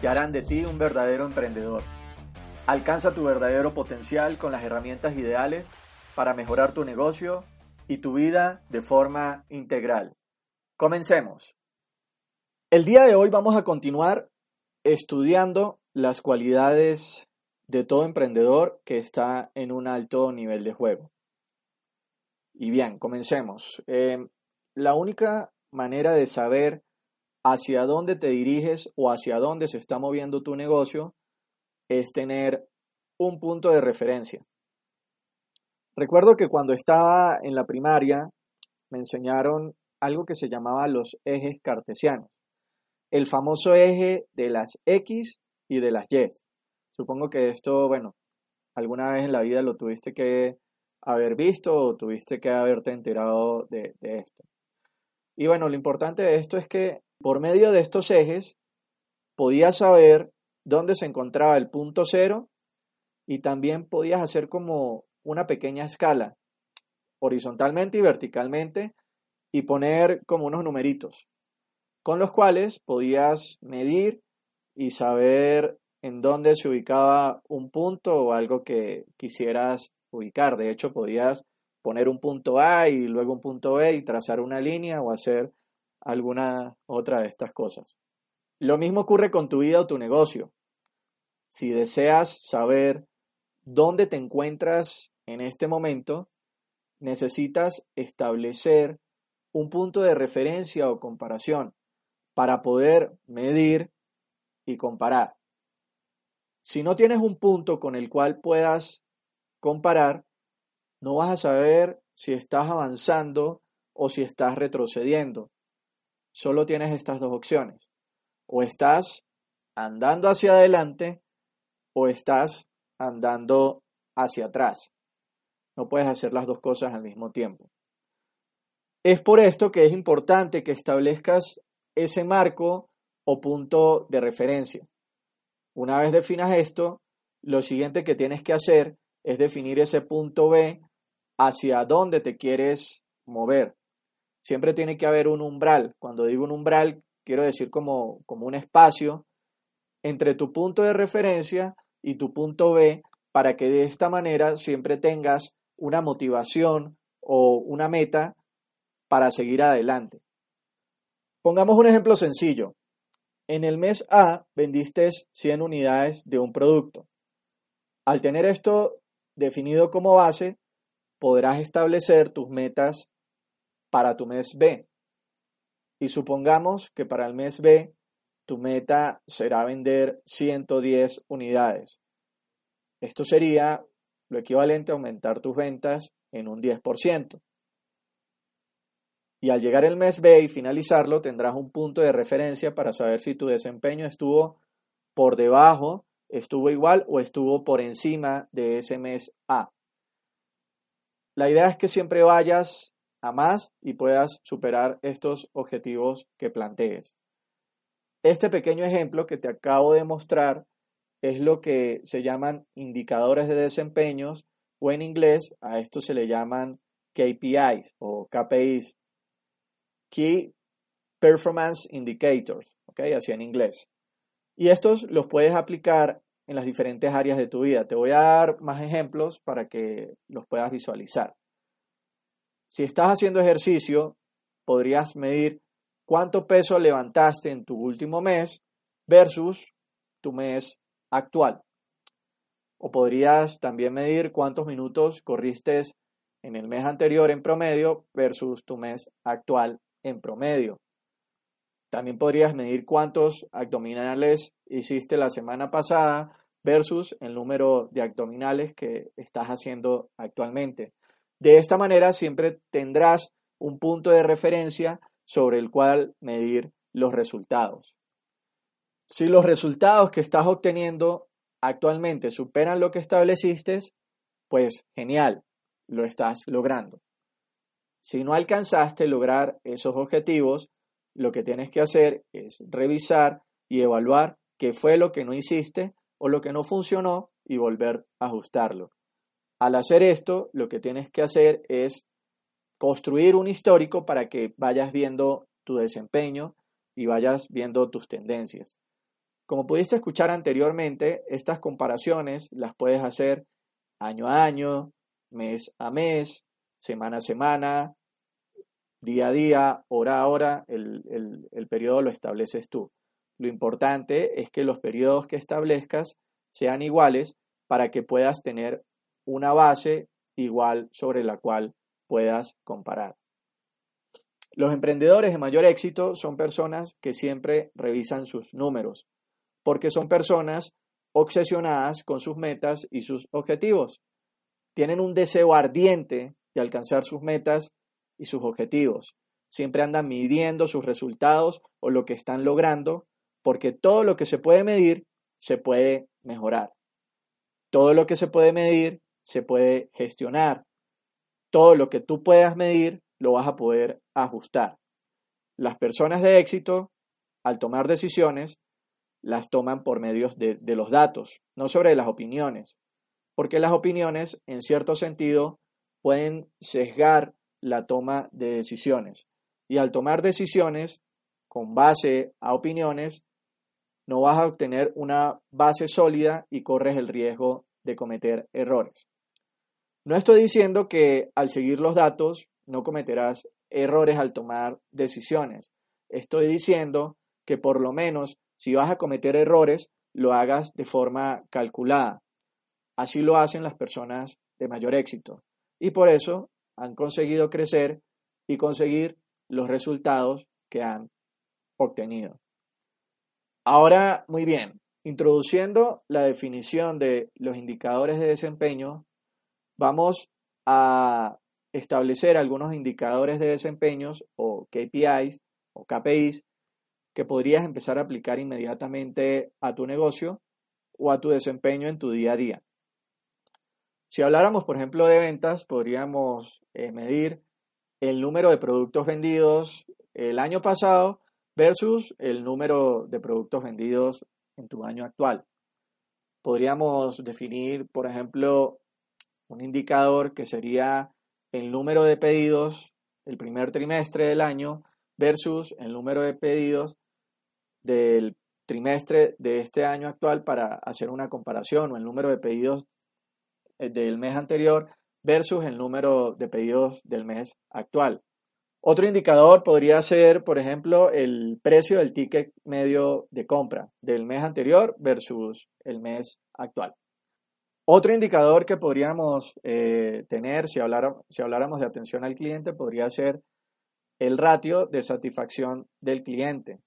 [0.00, 1.82] que harán de ti un verdadero emprendedor.
[2.66, 5.68] Alcanza tu verdadero potencial con las herramientas ideales
[6.14, 7.44] para mejorar tu negocio
[7.88, 10.16] y tu vida de forma integral.
[10.76, 11.54] Comencemos.
[12.70, 14.28] El día de hoy vamos a continuar
[14.84, 17.28] estudiando las cualidades
[17.66, 21.10] de todo emprendedor que está en un alto nivel de juego.
[22.54, 23.82] Y bien, comencemos.
[23.86, 24.26] Eh,
[24.74, 26.82] la única manera de saber
[27.52, 31.14] hacia dónde te diriges o hacia dónde se está moviendo tu negocio
[31.88, 32.68] es tener
[33.18, 34.44] un punto de referencia.
[35.96, 38.30] Recuerdo que cuando estaba en la primaria
[38.90, 42.28] me enseñaron algo que se llamaba los ejes cartesianos.
[43.10, 46.30] El famoso eje de las X y de las Y.
[46.96, 48.14] Supongo que esto, bueno,
[48.76, 50.58] alguna vez en la vida lo tuviste que
[51.02, 54.44] haber visto o tuviste que haberte enterado de, esto.
[55.36, 58.56] Y bueno, lo importante de esto es que por medio de estos ejes,
[59.36, 60.32] podías saber
[60.64, 62.48] dónde se encontraba el punto cero
[63.26, 66.36] y también podías hacer como una pequeña escala,
[67.20, 68.94] horizontalmente y verticalmente,
[69.52, 71.26] y poner como unos numeritos,
[72.02, 74.22] con los cuales podías medir
[74.74, 80.56] y saber en dónde se ubicaba un punto o algo que quisieras ubicar.
[80.56, 81.44] De hecho, podías
[81.82, 85.52] poner un punto A y luego un punto B y trazar una línea o hacer
[86.08, 87.98] alguna otra de estas cosas.
[88.58, 90.52] Lo mismo ocurre con tu vida o tu negocio.
[91.50, 93.06] Si deseas saber
[93.62, 96.30] dónde te encuentras en este momento,
[96.98, 98.98] necesitas establecer
[99.52, 101.74] un punto de referencia o comparación
[102.34, 103.90] para poder medir
[104.66, 105.36] y comparar.
[106.62, 109.02] Si no tienes un punto con el cual puedas
[109.60, 110.24] comparar,
[111.00, 113.60] no vas a saber si estás avanzando
[113.92, 115.50] o si estás retrocediendo
[116.38, 117.90] solo tienes estas dos opciones.
[118.46, 119.24] O estás
[119.76, 121.20] andando hacia adelante
[121.96, 122.64] o estás
[122.96, 123.82] andando
[124.16, 124.92] hacia atrás.
[125.76, 127.68] No puedes hacer las dos cosas al mismo tiempo.
[129.04, 131.60] Es por esto que es importante que establezcas
[131.96, 132.88] ese marco
[133.26, 134.86] o punto de referencia.
[135.74, 137.00] Una vez definas esto,
[137.42, 140.80] lo siguiente que tienes que hacer es definir ese punto B
[141.36, 143.77] hacia dónde te quieres mover
[144.48, 145.94] siempre tiene que haber un umbral.
[145.98, 149.26] Cuando digo un umbral, quiero decir como, como un espacio
[150.02, 154.96] entre tu punto de referencia y tu punto B para que de esta manera siempre
[154.96, 158.36] tengas una motivación o una meta
[159.06, 160.22] para seguir adelante.
[161.42, 162.72] Pongamos un ejemplo sencillo.
[163.48, 167.06] En el mes A vendiste 100 unidades de un producto.
[168.06, 168.94] Al tener esto
[169.36, 170.56] definido como base,
[171.18, 173.10] podrás establecer tus metas
[173.90, 174.88] para tu mes B.
[176.00, 177.94] Y supongamos que para el mes B
[178.46, 182.00] tu meta será vender 110 unidades.
[183.00, 183.84] Esto sería
[184.30, 187.40] lo equivalente a aumentar tus ventas en un 10%.
[189.40, 193.20] Y al llegar el mes B y finalizarlo, tendrás un punto de referencia para saber
[193.20, 194.60] si tu desempeño estuvo
[195.14, 199.70] por debajo, estuvo igual o estuvo por encima de ese mes A.
[201.36, 207.14] La idea es que siempre vayas a más y puedas superar estos objetivos que plantees.
[208.22, 210.66] Este pequeño ejemplo que te acabo de mostrar
[211.22, 214.46] es lo que se llaman indicadores de desempeños
[214.80, 216.78] o en inglés a esto se le llaman
[217.14, 218.96] KPIs o KPIs,
[220.10, 220.52] Key
[221.18, 223.00] Performance Indicators, ¿ok?
[223.16, 223.88] Así en inglés.
[224.56, 227.86] Y estos los puedes aplicar en las diferentes áreas de tu vida.
[227.86, 231.34] Te voy a dar más ejemplos para que los puedas visualizar.
[232.68, 234.16] Si estás haciendo ejercicio,
[234.64, 235.60] podrías medir
[236.06, 238.62] cuánto peso levantaste en tu último mes
[239.06, 239.72] versus
[240.22, 240.78] tu mes
[241.10, 241.62] actual.
[242.78, 245.82] O podrías también medir cuántos minutos corriste
[246.42, 250.78] en el mes anterior en promedio versus tu mes actual en promedio.
[251.90, 259.10] También podrías medir cuántos abdominales hiciste la semana pasada versus el número de abdominales que
[259.16, 260.92] estás haciendo actualmente.
[261.40, 267.94] De esta manera siempre tendrás un punto de referencia sobre el cual medir los resultados.
[269.08, 271.28] Si los resultados que estás obteniendo
[271.62, 273.78] actualmente superan lo que estableciste,
[274.48, 275.44] pues genial,
[275.88, 277.00] lo estás logrando.
[278.02, 280.70] Si no alcanzaste lograr esos objetivos,
[281.14, 285.94] lo que tienes que hacer es revisar y evaluar qué fue lo que no hiciste
[286.18, 288.90] o lo que no funcionó y volver a ajustarlo.
[289.60, 292.04] Al hacer esto, lo que tienes que hacer es
[292.78, 296.54] construir un histórico para que vayas viendo tu desempeño
[296.96, 298.78] y vayas viendo tus tendencias.
[299.46, 303.46] Como pudiste escuchar anteriormente, estas comparaciones las puedes hacer
[303.98, 304.92] año a año,
[305.30, 306.44] mes a mes,
[306.78, 307.94] semana a semana,
[309.00, 312.90] día a día, hora a hora, el, el, periodo lo estableces tú.
[313.38, 316.16] Lo importante es que los periodos que establezcas
[316.50, 317.36] sean iguales
[317.68, 318.82] para que puedas tener
[319.28, 321.74] una base igual sobre la cual
[322.06, 323.16] puedas comparar.
[324.52, 329.06] Los emprendedores de mayor éxito son personas que siempre revisan sus números,
[329.62, 330.72] porque son personas
[331.12, 334.00] obsesionadas con sus metas y sus objetivos.
[334.74, 337.70] Tienen un deseo ardiente de alcanzar sus metas
[338.16, 339.14] y sus objetivos.
[339.50, 343.06] Siempre andan midiendo sus resultados o lo que están logrando,
[343.42, 345.04] porque todo lo que se puede medir
[345.38, 346.72] se puede mejorar.
[347.70, 350.64] Todo lo que se puede medir se puede gestionar.
[351.52, 354.78] Todo lo que tú puedas medir lo vas a poder ajustar.
[355.58, 356.90] Las personas de éxito,
[357.44, 358.58] al tomar decisiones,
[359.22, 362.78] las toman por medios de, de, los datos, no sobre las opiniones,
[363.34, 365.58] porque las opiniones, en cierto sentido,
[366.00, 369.26] pueden sesgar la toma de decisiones.
[369.68, 371.02] Y al tomar decisiones
[371.48, 373.24] con base a opiniones,
[374.06, 379.06] no vas a obtener una base sólida y corres el riesgo de cometer errores.
[380.08, 385.70] No estoy diciendo que al seguir los datos no cometerás errores al tomar decisiones.
[386.08, 391.44] Estoy diciendo que por lo menos si vas a cometer errores, lo hagas de forma
[391.50, 392.22] calculada.
[392.96, 395.42] Así lo hacen las personas de mayor éxito.
[395.78, 398.00] Y por eso han conseguido crecer
[398.48, 399.18] y conseguir
[399.50, 401.10] los resultados que han
[401.76, 402.40] obtenido.
[403.62, 409.04] Ahora, muy bien, introduciendo la definición de los indicadores de desempeño,
[409.78, 410.28] Vamos
[410.66, 411.38] a
[411.72, 415.40] establecer algunos indicadores de desempeños o KPIs
[415.72, 416.44] o KPIs
[417.14, 420.40] que podrías empezar a aplicar inmediatamente a tu negocio
[420.98, 422.62] o a tu desempeño en tu día a día.
[424.08, 427.42] Si habláramos, por ejemplo, de ventas, podríamos eh, medir
[428.00, 429.84] el número de productos vendidos
[430.14, 431.20] el año pasado
[431.56, 434.24] versus el número de productos vendidos
[434.56, 435.44] en tu año actual.
[436.42, 438.80] Podríamos definir, por ejemplo,
[439.48, 441.12] un indicador que sería
[441.52, 442.92] el número de pedidos
[443.26, 444.82] el primer trimestre del año
[445.18, 446.96] versus el número de pedidos
[447.82, 448.36] del
[448.66, 452.86] trimestre de este año actual para hacer una comparación o el número de pedidos
[453.78, 454.90] eh, del mes anterior
[455.22, 458.22] versus el número de pedidos del mes actual.
[458.80, 464.42] Otro indicador podría ser, por ejemplo, el precio del ticket medio de compra del mes
[464.42, 466.94] anterior versus el mes actual.
[467.90, 470.78] Otro indicador que podríamos eh, tener si,
[471.30, 473.40] si habláramos de atención al cliente podría ser
[474.20, 476.80] el ratio de satisfacción del cliente.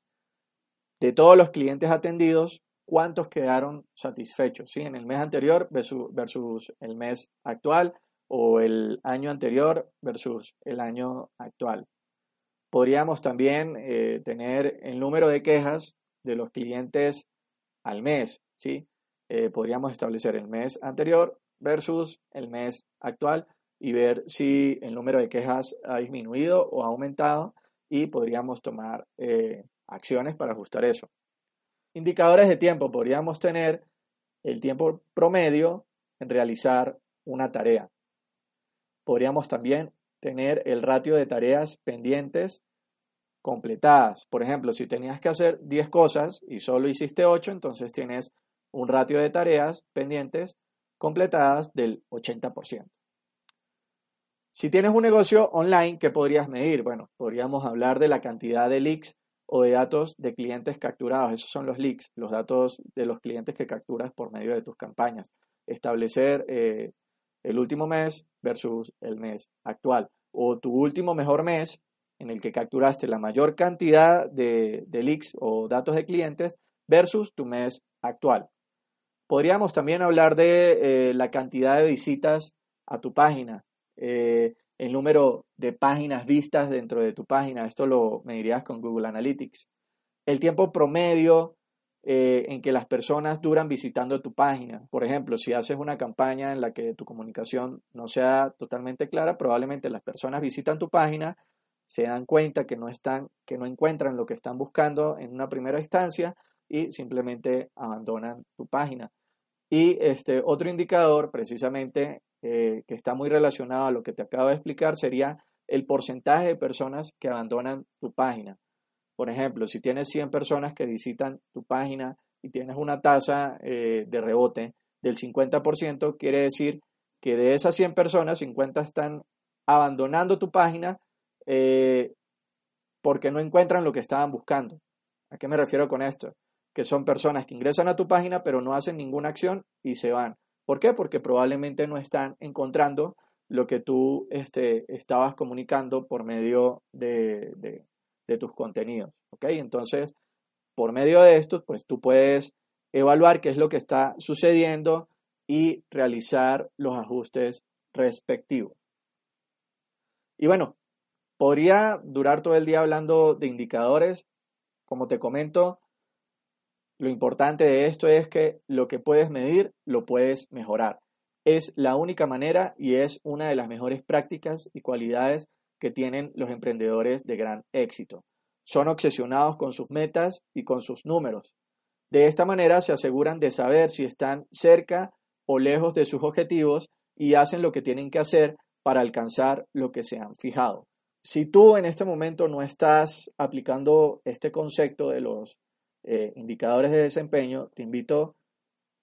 [0.99, 4.69] De todos los clientes atendidos, ¿cuántos quedaron satisfechos?
[4.69, 4.81] ¿Sí?
[4.81, 7.95] En el mes anterior versus, el mes actual
[8.29, 11.87] o el año anterior versus el año actual.
[12.71, 17.25] Podríamos también eh, tener el número de quejas de los clientes
[17.83, 18.85] al mes, ¿sí?
[19.33, 23.47] Eh, podríamos establecer el mes anterior versus el mes actual
[23.79, 27.55] y ver si el número de quejas ha disminuido o ha aumentado
[27.89, 31.09] y podríamos tomar eh, acciones para ajustar eso.
[31.93, 32.91] Indicadores de tiempo.
[32.91, 33.85] Podríamos tener
[34.43, 35.85] el tiempo promedio
[36.19, 37.89] en realizar una tarea.
[39.05, 42.63] Podríamos también tener el ratio de tareas pendientes
[43.41, 44.25] completadas.
[44.25, 48.33] Por ejemplo, si tenías que hacer 10 cosas y solo hiciste 8, entonces tienes
[48.71, 50.57] un ratio de tareas pendientes
[50.97, 52.85] completadas del 80%.
[54.53, 56.83] Si tienes un negocio online, ¿qué podrías medir?
[56.83, 61.31] Bueno, podríamos hablar de la cantidad de leaks o de datos de clientes capturados.
[61.31, 64.75] Esos son los leaks, los datos de los clientes que capturas por medio de tus
[64.75, 65.33] campañas.
[65.67, 66.91] Establecer eh,
[67.43, 70.09] el último mes versus el mes actual.
[70.33, 71.81] O tu último mejor mes
[72.19, 77.33] en el que capturaste la mayor cantidad de, de leaks o datos de clientes versus
[77.33, 78.49] tu mes actual.
[79.31, 82.53] Podríamos también hablar de eh, la cantidad de visitas
[82.85, 83.63] a tu página,
[83.95, 87.65] eh, el número de páginas vistas dentro de tu página.
[87.65, 89.69] Esto lo medirías con Google Analytics.
[90.25, 91.55] El tiempo promedio
[92.03, 94.85] eh, en que las personas duran visitando tu página.
[94.89, 99.37] Por ejemplo, si haces una campaña en la que tu comunicación no sea totalmente clara,
[99.37, 101.37] probablemente las personas visitan tu página,
[101.87, 105.47] se dan cuenta que no están, que no encuentran lo que están buscando en una
[105.47, 106.35] primera instancia
[106.67, 109.09] y simplemente abandonan tu página.
[109.73, 114.49] Y este otro indicador, precisamente, eh, que está muy relacionado a lo que te acabo
[114.49, 118.57] de explicar, sería el porcentaje de personas que abandonan tu página.
[119.15, 124.03] Por ejemplo, si tienes 100 personas que visitan tu página y tienes una tasa eh,
[124.09, 126.81] de rebote del 50%, quiere decir
[127.21, 129.21] que de esas 100 personas, 50 están
[129.65, 130.97] abandonando tu página
[131.45, 132.11] eh,
[133.01, 134.81] porque no encuentran lo que estaban buscando.
[135.29, 136.33] ¿A qué me refiero con esto?
[136.73, 140.11] Que son personas que ingresan a tu página pero no hacen ninguna acción y se
[140.11, 140.37] van.
[140.65, 140.93] ¿Por qué?
[140.93, 143.15] Porque probablemente no están encontrando
[143.49, 149.11] lo que tú este, estabas comunicando por medio de, de, tus contenidos.
[149.31, 149.43] ¿ok?
[149.49, 150.15] Entonces,
[150.73, 152.55] por medio de esto, pues tú puedes
[152.93, 155.09] evaluar qué es lo que está sucediendo
[155.49, 158.71] y realizar los ajustes respectivos.
[160.37, 160.77] Y bueno,
[161.37, 164.25] podría durar todo el día hablando de indicadores.
[164.85, 165.79] Como te comento,
[167.01, 170.99] lo importante de esto es que lo que puedes medir lo puedes mejorar.
[171.43, 175.47] Es la única manera y es una de las mejores prácticas y cualidades
[175.79, 178.21] que tienen los emprendedores de gran éxito.
[178.63, 181.55] Son obsesionados con sus metas y con sus números.
[182.11, 185.09] De esta manera se aseguran de saber si están cerca
[185.47, 186.85] o lejos de sus objetivos
[187.17, 190.85] y hacen lo que tienen que hacer para alcanzar lo que se han fijado.
[191.25, 195.57] Si tú en este momento no estás aplicando este concepto de los
[196.03, 198.35] eh, indicadores de desempeño, te invito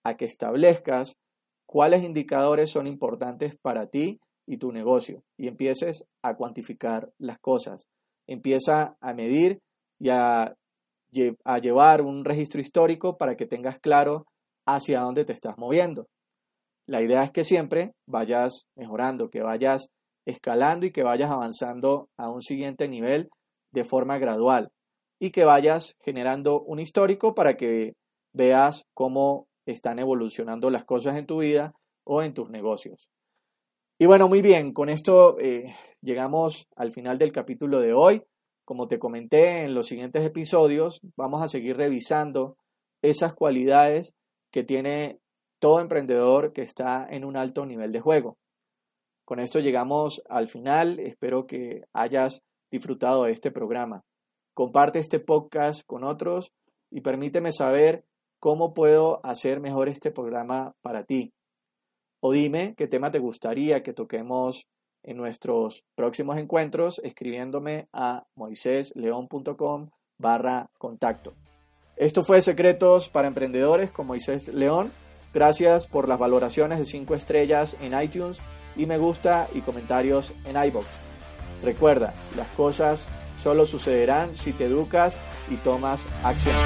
[0.05, 1.15] a que establezcas
[1.67, 7.87] cuáles indicadores son importantes para ti y tu negocio y empieces a cuantificar las cosas.
[8.27, 9.61] Empieza a medir
[9.99, 10.55] y a,
[11.45, 14.27] a llevar un registro histórico para que tengas claro
[14.67, 16.07] hacia dónde te estás moviendo.
[16.87, 19.89] La idea es que siempre vayas mejorando, que vayas
[20.27, 23.29] escalando y que vayas avanzando a un siguiente nivel
[23.73, 24.71] de forma gradual
[25.19, 27.95] y que vayas generando un histórico para que
[28.33, 33.09] veas cómo están evolucionando las cosas en tu vida o en tus negocios.
[33.99, 38.23] Y bueno, muy bien, con esto eh, llegamos al final del capítulo de hoy.
[38.65, 42.57] Como te comenté en los siguientes episodios, vamos a seguir revisando
[43.03, 44.15] esas cualidades
[44.53, 45.19] que tiene
[45.59, 48.39] todo emprendedor que está en un alto nivel de juego.
[49.25, 51.01] Con esto llegamos al final.
[51.01, 54.03] Espero que hayas disfrutado de este programa.
[54.59, 56.53] Comparte este podcast con otros
[56.91, 58.05] y permíteme saber
[58.41, 61.33] cómo puedo hacer mejor este programa para ti.
[62.19, 64.67] O dime qué tema te gustaría que toquemos
[65.05, 71.35] en nuestros próximos encuentros escribiéndome a moisésleón.com barra contacto.
[71.95, 74.91] Esto fue Secretos para Emprendedores con Moisés León.
[75.33, 78.41] Gracias por las valoraciones de 5 estrellas en iTunes
[78.75, 80.89] y me gusta y comentarios en iBox.
[81.63, 83.07] Recuerda, las cosas
[83.39, 85.19] solo sucederán si te educas
[85.51, 86.57] y tomas acción.